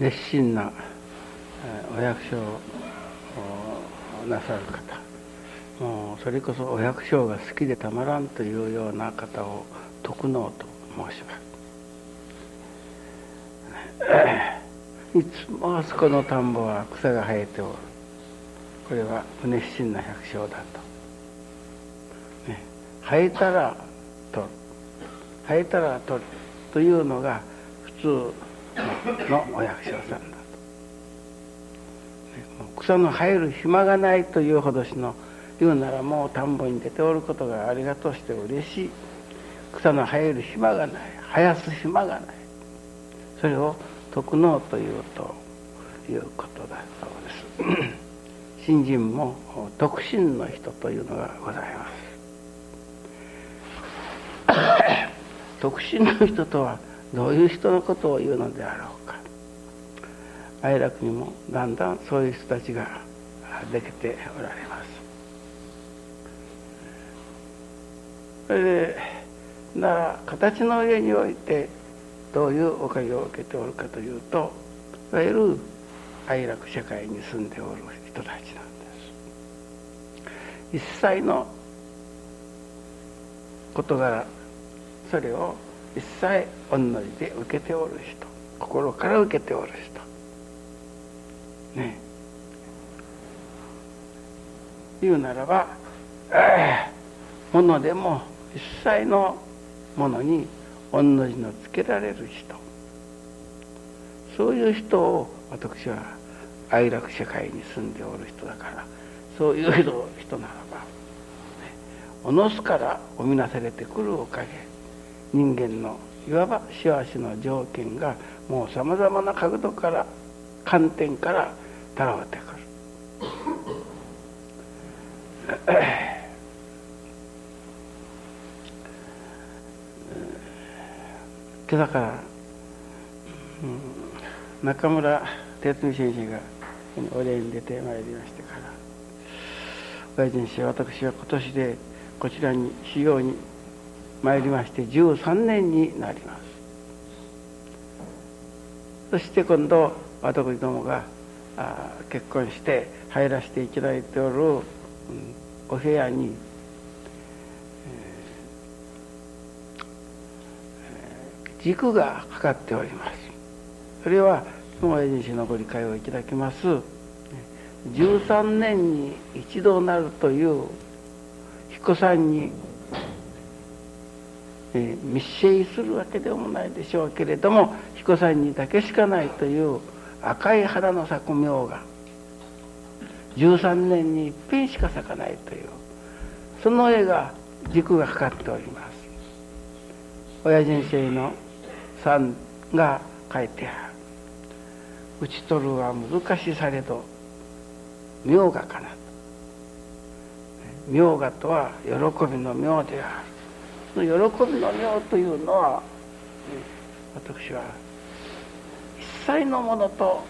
[0.00, 0.72] 熱心な
[1.96, 2.60] お役所を
[4.28, 5.00] なさる方。
[5.84, 9.64] もうそれこそお百姓が好きでたまらんというような方を
[10.02, 10.66] 徳能と
[11.10, 11.34] 申しま
[15.12, 15.18] す。
[15.18, 17.72] いつもあそこの田んぼは草が生えておる。
[18.88, 20.80] これは不熱心な百姓だと、
[22.50, 22.62] ね、
[23.02, 23.76] 生えたら
[24.30, 24.52] 取る。
[25.48, 26.26] 生えたら取る
[26.72, 27.42] というのが
[28.00, 28.47] 普通。
[29.28, 30.22] のお役所さんだと、
[32.80, 35.14] 草の生える暇がないというほどしの
[35.60, 38.90] 言うならもう田んぼに出ておることがありがとうして嬉しい。
[39.72, 41.02] 草の生える暇がない。
[41.34, 42.22] 生やす暇がない。
[43.40, 43.76] それを
[44.12, 45.34] 徳能というと
[46.10, 47.30] いうことだそうで
[47.84, 47.94] す。
[48.64, 49.36] 新人も
[49.78, 51.86] 徳心の人というのがございま
[54.48, 54.48] す。
[55.60, 56.78] 徳心の人とは
[57.14, 59.16] どういう人のことを言うのであろうか。
[60.62, 63.00] 哀楽にもだんだんそういう人たちが
[63.72, 64.88] できておられます。
[68.48, 68.96] それで
[69.74, 71.68] なら形の上において
[72.32, 74.52] どういうおかげを受けておるかというと
[75.12, 75.58] いわゆる
[76.26, 78.42] 哀楽社会に住んでおる人たちなんで
[80.72, 80.76] す。
[80.76, 81.46] 一切の
[83.74, 84.26] 事柄
[85.10, 85.54] それを
[85.96, 88.26] 一切同じで受けておる人
[88.58, 89.72] 心から受けておる
[91.74, 91.80] 人。
[91.80, 91.96] ね。
[95.00, 95.68] 言うならば、
[96.32, 98.22] えー、ものでも
[98.54, 99.36] 一切の
[99.96, 100.46] ものに
[100.92, 102.56] 同じのつけられる人。
[104.36, 105.96] そういう人を私は
[106.70, 108.84] 愛楽社会に住んでおる人だから
[109.38, 109.72] そういう
[110.20, 110.84] 人ならば、
[112.24, 114.67] おのずから生みなされてくるおかげ。
[115.32, 118.14] 人間のいわば幸せの条件が
[118.48, 120.06] もうさまざまな角度から
[120.64, 121.52] 観点から
[121.94, 122.58] たらわってくる。
[131.70, 132.18] 今朝から、
[133.62, 135.22] うん、中村
[135.60, 136.40] 哲美先生が
[137.14, 138.72] お礼に出てまいりましてから
[140.16, 141.76] 親父に私は今年で
[142.18, 143.34] こちらに修行に
[144.22, 146.40] 参りまして13年になります。
[149.10, 151.04] そして今度私どもが
[152.10, 154.62] 結婚して入らせていただいておる、うん、
[155.68, 156.34] お部屋に
[161.62, 163.18] 軸がかかっております。
[164.02, 164.44] それは
[164.80, 166.66] 友親人のご理解をいただきます。
[167.92, 170.66] 13年に一度なるという
[171.70, 172.52] 彦さんに、
[174.74, 179.80] えー、密生するわけでもないでしょうけれども彦さんにだけしかないという
[180.22, 181.82] 赤い花の咲く苗が
[183.36, 185.68] 13年に一遍しか咲かないという
[186.62, 187.32] その絵が
[187.72, 188.98] 軸がかかっております。
[190.44, 191.32] 親人生の
[192.02, 192.34] さん
[192.74, 193.00] が
[193.32, 193.94] 書いてある
[195.20, 197.04] 「打ち取るは難しされど
[198.24, 198.88] 明画かな」
[200.88, 201.90] 明画とは喜
[202.26, 203.37] びの妙である。
[204.00, 204.12] 喜び
[204.60, 205.82] の妙というのは
[207.14, 207.62] 私は
[208.98, 210.24] 一切のものと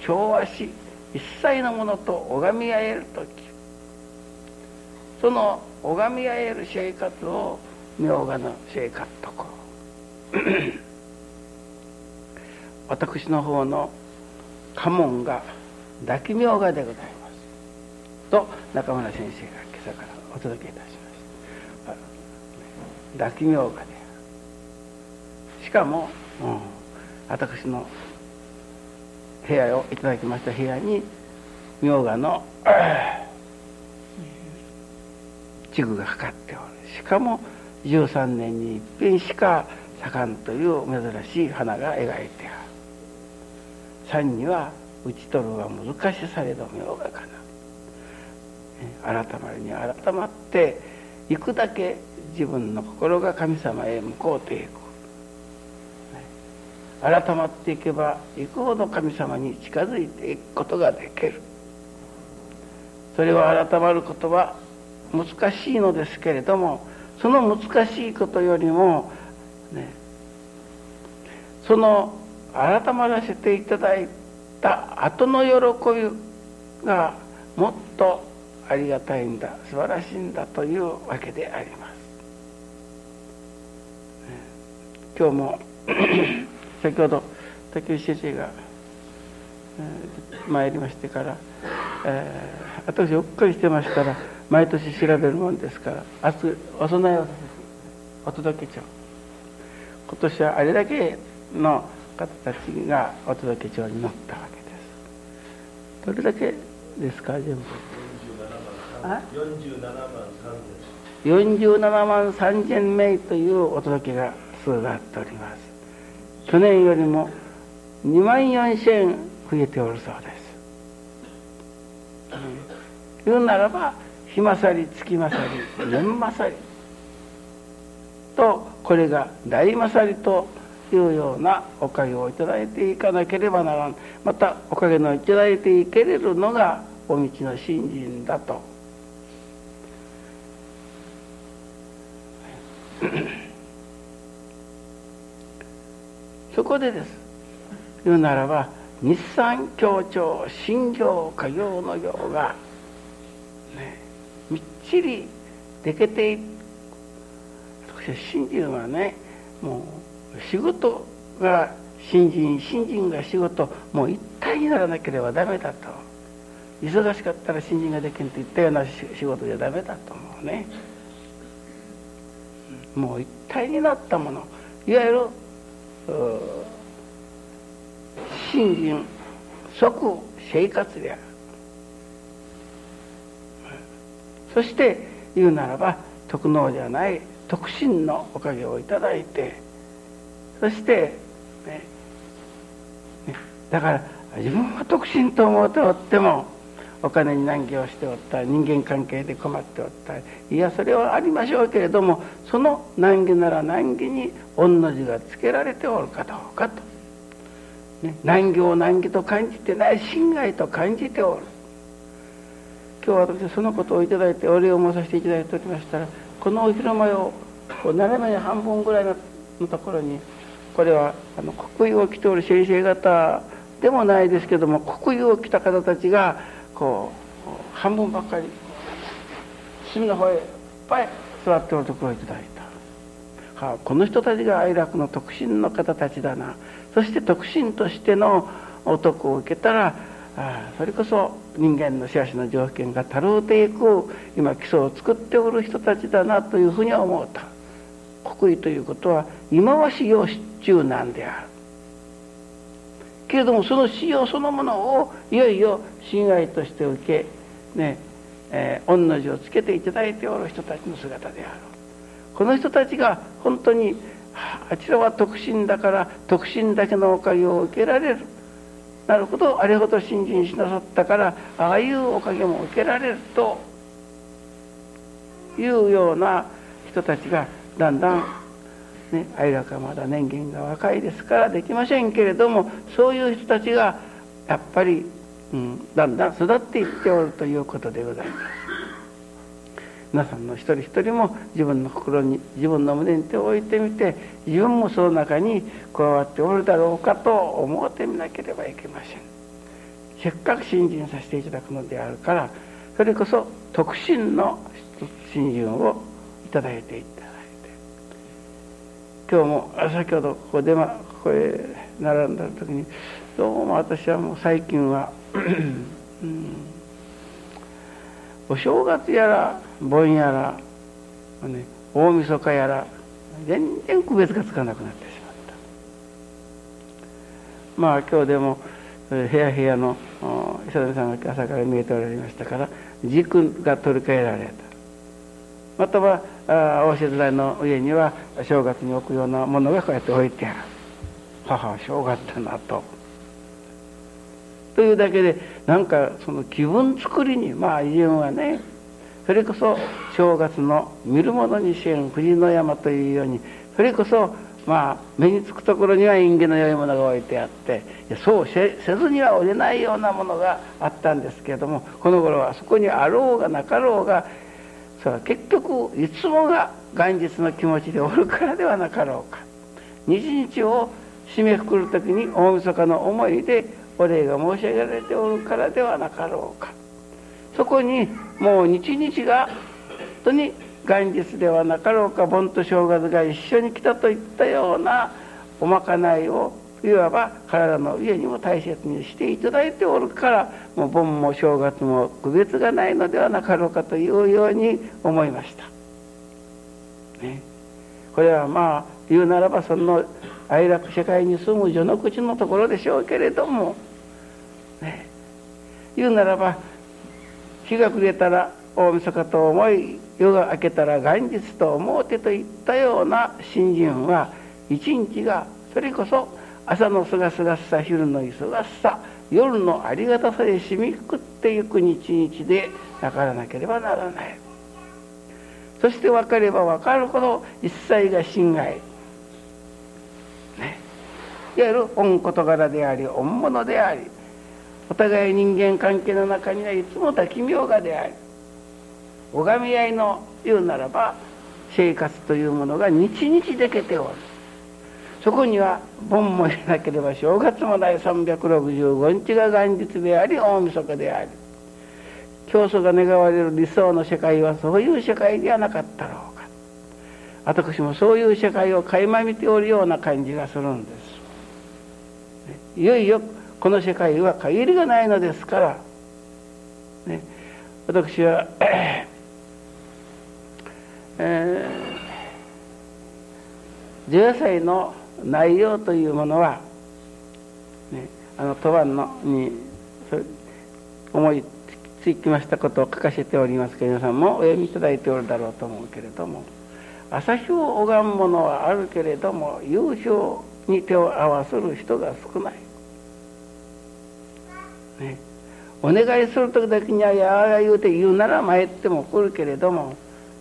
[0.00, 0.70] 調和し
[1.14, 3.28] 一切のものと拝み合える時
[5.20, 7.58] その拝み合える生活を
[7.98, 9.46] 明画の生活とこ
[10.32, 10.36] う
[12.88, 13.90] 私の方の
[14.74, 15.42] 家紋が
[16.00, 17.14] 抱き明画でございます。
[18.30, 19.30] と中村先生が
[19.72, 21.03] 今朝からお届けいたします。
[23.14, 23.86] した抱き明画で
[25.64, 26.10] しかも、
[26.42, 26.58] うん、
[27.28, 27.86] 私の
[29.46, 31.02] 部屋をいただきました部屋に
[31.80, 32.44] 明画の
[35.72, 36.62] 地具がかかっておる。
[36.96, 37.40] しかも
[37.84, 39.66] 13年に一遍しか
[40.02, 42.54] 盛んという珍しい花が描いてある。
[44.08, 44.70] 三には
[45.04, 47.22] 打ち取るは難しされど明がか
[49.04, 49.24] な。
[49.24, 50.93] 改まりに改まって
[51.28, 51.96] いくだけ
[52.32, 54.84] 自分の心が神様へ向こうていく
[57.00, 61.42] 改まっていけばいくほど神様に近づいていくことができる。
[63.14, 64.56] それは改まることは
[65.12, 66.84] 難しいのですけれども
[67.20, 69.12] その難しいことよりも
[69.70, 69.92] ね、
[71.66, 72.14] その
[72.52, 74.08] 改まらせていただい
[74.60, 75.50] た後の喜
[76.82, 77.14] びが
[77.56, 78.22] もっと
[78.68, 81.94] ありがたいんだ素晴らしいんだというわけであります。
[85.16, 85.58] 今日も
[86.82, 87.22] 先ほど
[87.72, 88.50] 竹内先生が、
[89.78, 91.36] えー、参りましてから、
[92.04, 94.16] えー、私うっかりしてましたら
[94.50, 97.54] 毎年調べるもんですから明日お供えをさせて
[98.26, 98.80] お届け帳
[100.08, 101.16] 今年はあれだけ
[101.54, 102.56] の方たち
[102.86, 104.62] がお届け帳に載ったわけで
[106.02, 106.06] す。
[106.06, 106.54] どれだけ
[106.98, 107.62] ですか全部。
[111.24, 114.32] 47万3000名というお届けが
[114.64, 115.58] 数があっております。
[116.46, 117.28] 去年よりも
[118.06, 119.16] 2万4000
[119.50, 120.44] 増えておるそうです、
[123.26, 123.94] 言うならば
[124.26, 125.42] 日勝り月勝
[125.78, 126.56] り年勝り。
[128.36, 130.48] とこれが大勝りと
[130.92, 133.94] いうようなおかげをいただいていかなければならん。
[134.24, 138.60] またおかげのいただいていけれるのがお道の信心だと
[146.54, 147.08] そこでです。
[148.04, 148.68] 言うならば
[149.02, 152.54] 日産協調新業家業の業が、
[153.76, 153.98] ね、
[154.50, 155.26] みっちり
[155.82, 156.38] でけてい
[158.04, 159.16] 私信心はね
[159.62, 159.84] も
[160.36, 161.06] う仕事
[161.40, 161.74] が
[162.10, 165.88] 新人新人が仕事もう一体にならなければダメだと。
[166.82, 170.66] 忙しかったら新人ができんといったような仕事じゃダメだと思うね。
[172.94, 174.46] もう一体になったもの。
[174.86, 175.20] いわゆる
[178.52, 179.04] 新人
[179.78, 180.18] 即
[180.52, 181.20] 生活である。
[184.54, 184.98] そして
[185.34, 185.96] 言うならば
[186.28, 189.56] 特能じゃない特進のおかげをいただいて
[190.60, 191.12] そして
[191.66, 191.82] ね
[193.26, 193.34] ね
[193.70, 194.02] だから
[194.36, 196.46] 自分は特進と思っておっても
[197.04, 200.14] お金に難儀をしておった人間関係で困っておった。
[200.16, 200.22] い
[200.56, 206.80] やそれはありましょうけれどもその難儀なら難儀に御の字がつけられておるかどうかと、
[208.06, 211.42] ね、難儀を難儀と感じてない心外と感じておる。
[213.04, 216.08] 今日私はそのことをいただいてお礼を申させていただいておりましたら
[216.40, 217.34] このお披露目を
[217.82, 220.18] こう斜めに半分ぐらいのところに
[220.74, 223.42] これはあの国油を着ておる先生方
[223.82, 227.12] でもないですけども国油を着た方たちがこ
[227.46, 228.44] う半分ばっかり
[229.92, 230.40] 隅の方へいっ
[230.88, 231.08] ぱい
[231.44, 232.44] 座っておるところをいただい
[233.58, 236.56] た、はあ、この人たちが愛楽の特進の方たちだな。
[236.94, 238.48] そして特進としての
[238.84, 239.94] 男を受けたら
[240.36, 247.42] あそれこそ人間の幸せの条件がたるうていく今基礎を作っておる人たちだなというふうに思った。
[248.24, 250.26] 国威ということは今は修行
[250.62, 251.53] 中なんである。
[253.34, 257.26] けれどもその使用そのものをいよいよ親愛として受け
[257.74, 257.98] ね
[258.52, 261.58] えー、御の字をつけていただいておる人たちの姿である。
[262.36, 263.96] この人たちが本当に
[264.70, 268.18] あちらは特進だから特進だけのおかげを受けられる。
[269.08, 273.58] なるほどあれほど信心しなさったからああいうおかげも受けられると
[275.58, 276.46] いうような
[276.88, 278.43] 人たちがだんだん
[279.12, 283.98] ね愛楽はまだ年限が若いですからできませんけれどもそういう人たちが
[284.48, 285.04] やっぱり、
[285.52, 288.64] うん、だんだん育っていっておるということでございます。
[290.12, 294.14] 皆さんの一人一人も自分の心に自分の胸に手を置いてみて
[294.46, 299.18] 自分もその中に加わっておるだろうかと思ってみなければいけません。
[300.22, 302.48] せっかく信心させていただくのであるから
[302.96, 304.58] それこそ特進の
[305.32, 306.00] 信心を
[306.46, 307.13] いただいていった
[309.34, 312.86] 今日も先ほどここで、ま、ここへ並んだ時に
[313.36, 315.10] どうも私はもう最近は、
[316.22, 316.54] うん、
[318.48, 320.56] お正月やら盆やら、
[321.48, 322.86] ね、大晦日やら
[323.48, 325.54] 全然区別がつかなくなってしまった。
[327.80, 328.58] まあ今日でも
[329.10, 329.96] 部屋部屋の
[330.68, 332.68] 伊佐美さんが朝から見えておられましたから
[333.04, 334.63] 軸が取り替えられた。
[335.76, 338.12] または大静台の上には
[338.42, 340.58] 正月に置くようなものがこうやって置いてある
[341.46, 342.82] 母は正月だなと。
[344.74, 348.60] というだけでなんかその気分作りにまあ自分はね
[349.26, 349.78] それこそ
[350.16, 353.40] 正月の見る者に支援藤の山というように
[353.76, 354.34] それこそ
[354.66, 357.82] まあ目につくところには縁起の良いものが置いてあって
[358.24, 364.26] そうせずにはおれないようなものがあったんですけれどもこの頃はそこにあろうがなかろうが
[365.04, 369.40] それは結局いつもが元日の気持ちでおるからではなかろうか。
[370.08, 370.90] 日々を
[371.36, 373.66] 締めくくる時に大晦日の思いで
[373.98, 376.72] お礼が申し上げられておるからではなかろうか。
[377.54, 378.08] そこに
[378.40, 379.54] もう日々が本
[380.24, 380.52] 当に
[380.88, 385.12] 元日ではなかろうか盆と正月が一緒に来たといったような
[385.60, 395.64] おまかないをいわば体の上にも大切にしていただいておるからもう盆も正月も区別がないのではなかろうかというように思いました。
[397.24, 397.40] ね、
[398.14, 400.04] これはまあ言うならばその
[400.50, 403.76] 哀楽世界に住む序の口のところでしょうけれども、
[404.82, 405.06] ね、
[405.96, 406.58] 言うならば
[407.64, 414.34] 日が暮れたら大晦日と思い夜が明けたら元日と思うてといったような新人は
[414.68, 418.98] 一日がそれこそ朝のすがすがしさ昼の忙しさ
[419.30, 422.70] 夜のありがたさで染みくってゆく日々で
[423.02, 424.38] なからなければならない。
[425.80, 428.80] そして分かれば分かるほど一切が侵害。
[430.58, 430.78] ね。
[431.56, 434.02] いわゆる恩事柄であり恩物であり
[434.88, 438.14] お互い人間関係の中にはいつも多奇妙がであり
[439.32, 441.14] 拝み合いの言うならば
[441.72, 444.33] 生活というものが日々でけておる。
[445.24, 451.30] そこには盆も入れなければ正月もない365日が元日であり大晦日であり。
[452.48, 456.44] 教祖が願われる理想の世界はそういう世界ではなかったろうか。
[457.46, 462.80] 私もそういう世界を垣間見ておるような感じがするんです。
[462.80, 463.22] いよいよ
[463.60, 465.78] この世界は限りがないのですから、
[467.06, 467.22] ね、
[467.86, 468.46] 私は、
[471.18, 476.60] えー、10歳の内容というものは、
[477.92, 479.52] ね、あの当番のに
[481.12, 481.44] 思い
[482.02, 486.42] つきましたことを書かせておりますけど皆さんもお読みいただいておるだろうと思うけれども
[487.10, 492.54] 朝日を拝むものはあるけれども優勝に手を合わせる人が少ない。
[495.00, 495.18] ね、
[495.82, 499.96] お願いする時だけにはやあや言うて言うなら参っても来るけれども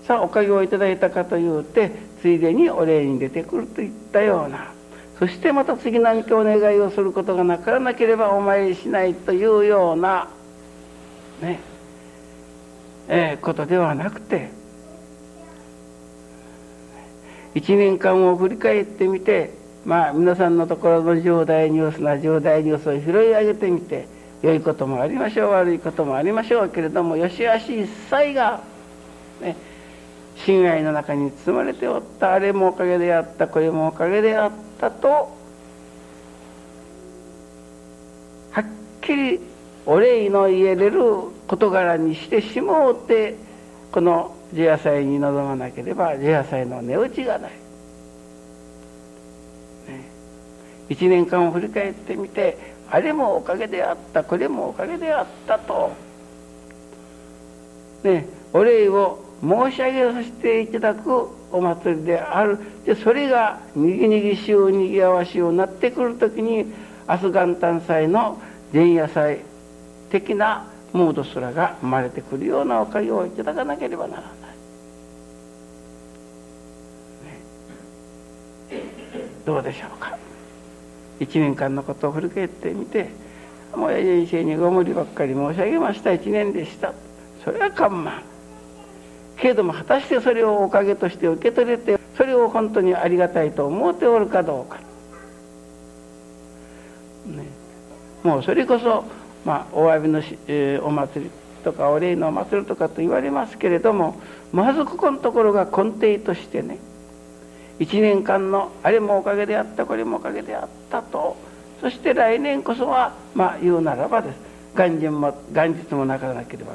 [0.07, 1.91] さあおかげをいただいたかというて
[2.23, 4.71] ついでにお礼に出てくるといったような。
[5.19, 10.29] そしてまた次何かお願いをすることがなからなければお参りしないというような
[11.41, 11.59] ね
[13.07, 14.49] えー、ことではなくて
[17.53, 19.53] 一年間を振り返ってみて
[19.85, 24.07] まあ皆さんのところの重大ニュースな重大ニュースを拾い上げてみて
[24.41, 28.61] 良いこともありましょう悪いこともありましょうけれどもよしあし一切が、
[29.41, 29.55] ね、
[30.37, 35.07] 侵害の中に包まれておったあれもおかげであったこれもおかげであったと
[38.51, 38.65] はっ
[39.01, 39.39] きり
[39.85, 41.01] お礼の言えれる
[41.47, 43.35] 事柄にしてしもうて
[43.91, 47.63] この地野菜に臨まなければ地野菜の値打ちがない。
[50.89, 52.57] 一年間を振り返ってみて
[52.89, 55.91] あれもおかげであったこれもおかげであったと、
[58.03, 62.57] ね、お礼を申し上げさせていただくお祭りである。
[62.85, 66.65] でそれがにぎにぎしゅうにぎわわしゅうなってくる時に
[67.07, 68.41] 明日元旦祭の
[68.73, 69.39] 前夜祭
[70.09, 74.33] 的なムードすらが生まれてくるようなおかげをいただかなければならない。
[79.45, 80.17] どうでしょうか。
[81.19, 83.09] 1年間のことを振り返ってみて
[83.75, 86.11] もう人生にご無理ばっかり申し上げました。
[86.11, 86.93] 1年でした。
[87.43, 88.21] それは緩慢
[89.43, 94.79] けれども果たしてそれをおかげとして受け取れてそれを本当にありがたいと思っておるかどうか、
[97.27, 97.43] ね、
[98.23, 99.03] もうそれこそ、
[99.43, 101.31] まあ、お詫びのし、えー、お祭り
[101.65, 104.15] とかお礼のお祭りとかと言われますけれども
[104.53, 106.77] まずここのところが根底としてね
[107.79, 111.35] 1年間のあれもおかげであったこれもおかげであったと
[111.81, 114.53] そして来年こそはまあ言うならばです。
[114.75, 116.73] 元日も元日もなかなければ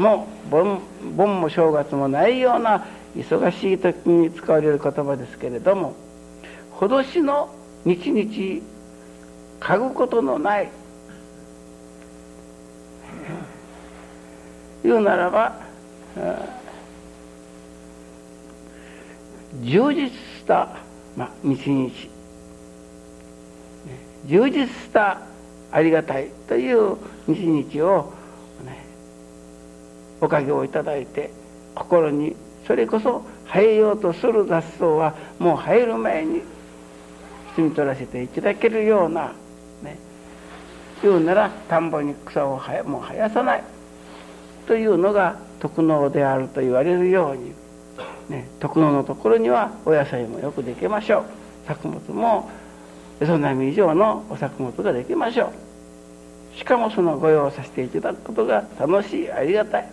[0.00, 0.80] も盆
[1.14, 5.94] 盆も正月もないような忙しい時に使われる言葉ですけれども
[6.72, 7.54] 脅しの
[7.84, 8.62] 日々
[9.60, 10.70] 嗅ぐことのない
[14.82, 15.60] 言うならば
[19.62, 20.76] 充実した、
[21.16, 21.90] まあ、日々
[24.26, 25.20] 充実した
[25.72, 28.12] ありがたいという日々を、
[28.64, 28.89] ね、
[30.20, 31.30] おかげをいただいて
[31.74, 32.36] 心に
[32.66, 36.42] それこそ生えようとする雑草はもう生える前に
[37.56, 39.32] 摘み取らせていただけるような、
[39.82, 39.98] ね、
[41.02, 43.64] 言うなら田んぼに草をもう生やさない
[44.66, 47.52] というのが徳能であると言われるように
[48.30, 51.24] ね、徳野のところにはお野菜もよくできましょう。
[51.66, 52.48] 作物も
[53.26, 55.52] そんな以上のお作物ができましょ
[56.54, 56.56] う。
[56.56, 59.88] しかもその御用させていただくことが楽しいありがたい。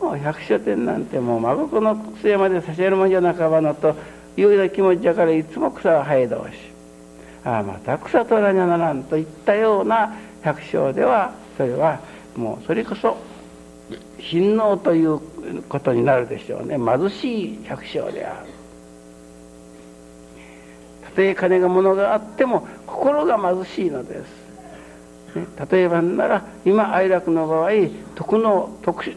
[0.00, 3.94] もう百姓店なんてもう孫子の末まで差し上げるもんじゃなかばのと
[4.36, 6.68] いうような気持ちだからいつも草は生え通し。
[7.44, 10.12] あまた草取らにゃならんといったような
[10.42, 12.00] 百姓ではそれは
[12.36, 13.16] もうそれこそ
[14.18, 15.20] 貧農という
[15.68, 16.76] ことになるでしょうね。
[16.78, 18.50] 貧しい百姓である。
[21.04, 27.70] たとえ金が物があっても心が貧しいのです、ね、例えばなら今哀楽の場合
[28.14, 29.16] 徳の徳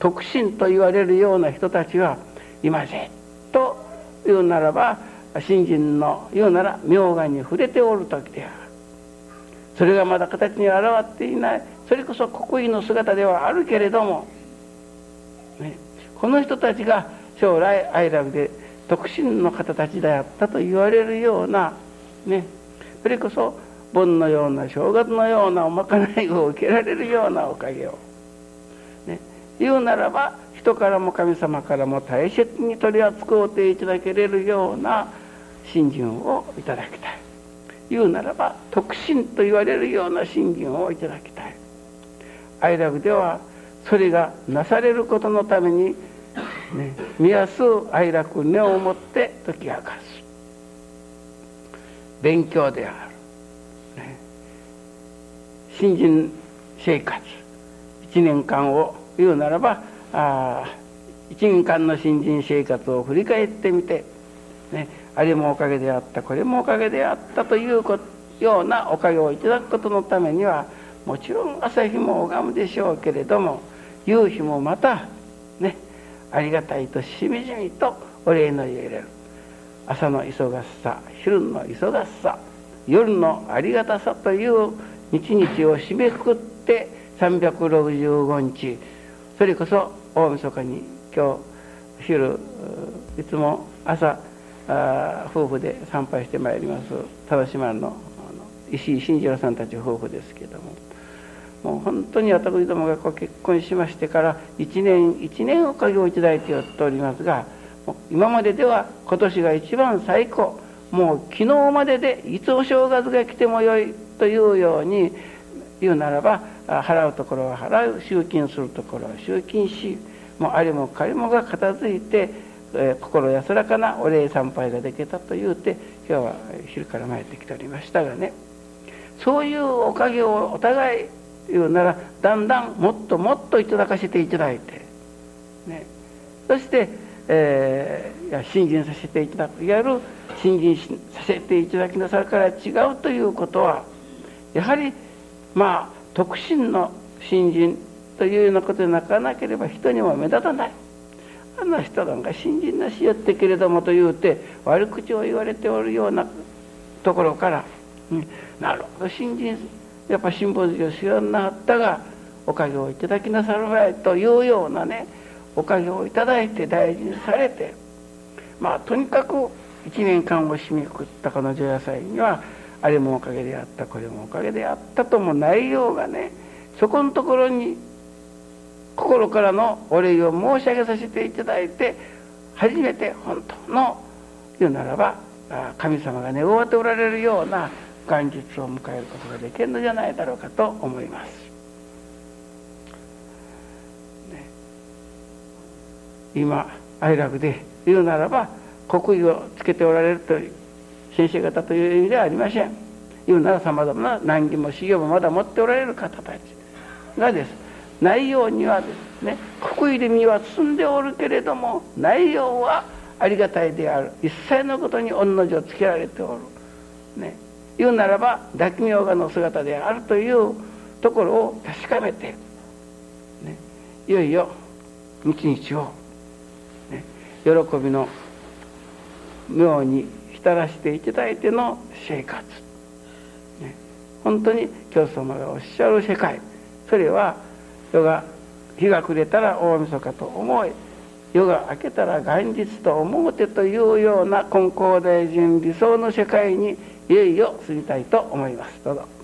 [0.00, 2.18] 徳心と言われるような人たちは
[2.62, 3.10] 今ぜ
[3.52, 3.76] と
[4.26, 4.98] 言うならば
[5.40, 8.52] 信心の言うなら明眼に触れておる時である。
[9.76, 11.62] それがまだ形に現っていない。
[11.88, 14.26] それこそ国威の姿ではあるけれども、
[15.58, 15.78] ね、
[16.20, 17.08] この人たちが
[17.40, 18.50] 将来愛楽で
[18.88, 21.74] 特進の方たちであったと言われるような。
[22.26, 22.44] ね。
[23.02, 23.58] それこそ
[23.92, 27.98] 盆のような正月のようなおまかないを受けられるようなおかげを、
[29.60, 35.06] 言うならば人からも神様からも大切に取り扱うていただけれるような
[35.66, 37.18] 信心をいただきたい。
[37.90, 41.54] 言うならば特進と言われるような信心をいただきたい。
[42.60, 43.40] 愛楽では
[43.88, 45.94] それがなされることのために、
[46.74, 47.62] ね、見やす
[47.92, 50.22] 愛楽根を持って解き明かす。
[52.22, 53.08] 勉強であ
[53.96, 54.16] る、ね、
[55.78, 56.32] 新人
[56.78, 57.20] 生活。
[58.12, 60.64] 1年間を言うならばあ
[61.30, 64.04] 1年間の新人生活を振り返ってみて、
[64.72, 67.82] ね、あれもおかげであったこれもおかげであったという
[68.40, 70.66] ようなおかげをいただくことのためには
[71.06, 73.62] もちろん朝日も拝むでしょうけれども
[74.06, 75.08] 夕日もまた
[75.60, 75.76] ね
[76.32, 79.04] ありがたいとしみじみとお礼の言える
[79.86, 82.38] 朝の忙しさ昼の忙しさ
[82.86, 84.72] 夜のありがたさという
[85.12, 86.88] 日々を締めくくって
[87.18, 88.78] 365日
[89.40, 90.82] それこそ大晦日に
[91.16, 91.38] 今
[91.98, 92.38] 日昼
[93.18, 94.20] いつも朝
[95.34, 96.92] 夫婦で参拝してまいります
[97.26, 97.96] 正島の
[98.70, 100.74] 石井慎次郎さんたち夫婦ですけども。
[101.62, 107.46] もう本当に私どもがこう結婚しましてから1年1年おかげをいただいておりますが
[108.10, 110.60] 今まででは今年が一番最高。
[110.90, 115.12] もう昨日まででいつお正月が来てもよいというように
[115.80, 119.98] 言うならば払うところは払う集金するところは集金し
[120.38, 122.30] もうあれも彼もが片付いて、
[122.74, 125.76] えー、心安らかなお礼参拝ができたと言うて
[126.08, 126.34] 今日は
[126.66, 128.32] 昼から参ってきておりましたがね。
[129.22, 131.08] そういうおかげをお互い
[131.50, 134.82] 言うならだんだんもっともっといただかせていただいて、
[135.66, 135.86] ね、
[136.48, 136.88] そして、
[137.28, 140.00] えー、いや信心させていただくいわゆる
[140.40, 143.84] 信心させていただきなさるから違うということは
[144.54, 144.92] やはり
[145.54, 147.78] まあ特進の信心
[148.18, 150.72] というようなことでなかなければ人にも目立たない。
[151.60, 156.26] あんな人なんか信心なしよってけれどもと言うて悪口を言われておるような
[157.02, 157.64] ところから、
[158.10, 158.26] うん、
[158.60, 159.58] なるほど信心
[160.08, 162.00] やっぱ辛抱好きを知らなったが
[162.46, 165.06] おかげをいただきなさるばいというようなね
[165.54, 167.74] おかげをいただいて大事にされて
[168.58, 172.42] まあとにかく1年間を締めくくったこの除夜祭には
[172.82, 176.32] あれもおかげであったこれもおかげであったとも内容がね
[176.78, 177.76] そこのところに
[178.96, 181.94] 心からのお礼を申し上げさせていただいて
[182.54, 184.02] 初めて本当の
[184.58, 185.16] 言うならば
[185.78, 187.70] 神様が願っておられるような
[188.08, 191.28] 元日を迎えることができるのじゃないだろうかと思います。
[194.32, 194.46] ね、
[196.34, 198.48] 今哀楽で言うならば
[198.88, 200.52] 国威をつけておられるという
[201.16, 202.70] 先生方という意味ではありません。
[203.26, 206.38] 言うならさまざまな難儀も修行もまだ持っておられる方たち
[207.18, 207.50] がです。
[208.00, 208.86] 内容にはで
[209.20, 209.36] すね
[209.76, 212.84] 国威で身は包んでおるけれども内容は
[213.18, 214.12] ありがたいである。
[214.22, 216.40] 一切のことに御の字をつけられておる。
[217.16, 217.36] ね。
[217.76, 220.54] 言うならば大名画の姿であるという
[221.00, 222.34] ところを確かめて、
[223.42, 223.56] ね、
[224.06, 224.50] いよいよ
[225.24, 225.92] 日々を、
[226.90, 227.04] ね、
[227.44, 228.06] 喜びの
[229.48, 230.06] 妙に
[230.42, 232.42] 浸らしていただいての生活、
[233.60, 233.74] ね、
[234.24, 236.40] 本当に教祖様がおっしゃる世界。
[236.88, 237.36] それは
[237.92, 238.24] 夜が
[238.76, 240.72] 日が暮れたら大晦日と思い
[241.32, 246.76] 夜が明けたら元日と思うてというような金光大臣理想の世界に
[247.08, 248.80] いよいよ過ぎたいと思います。
[248.82, 249.19] どうぞ。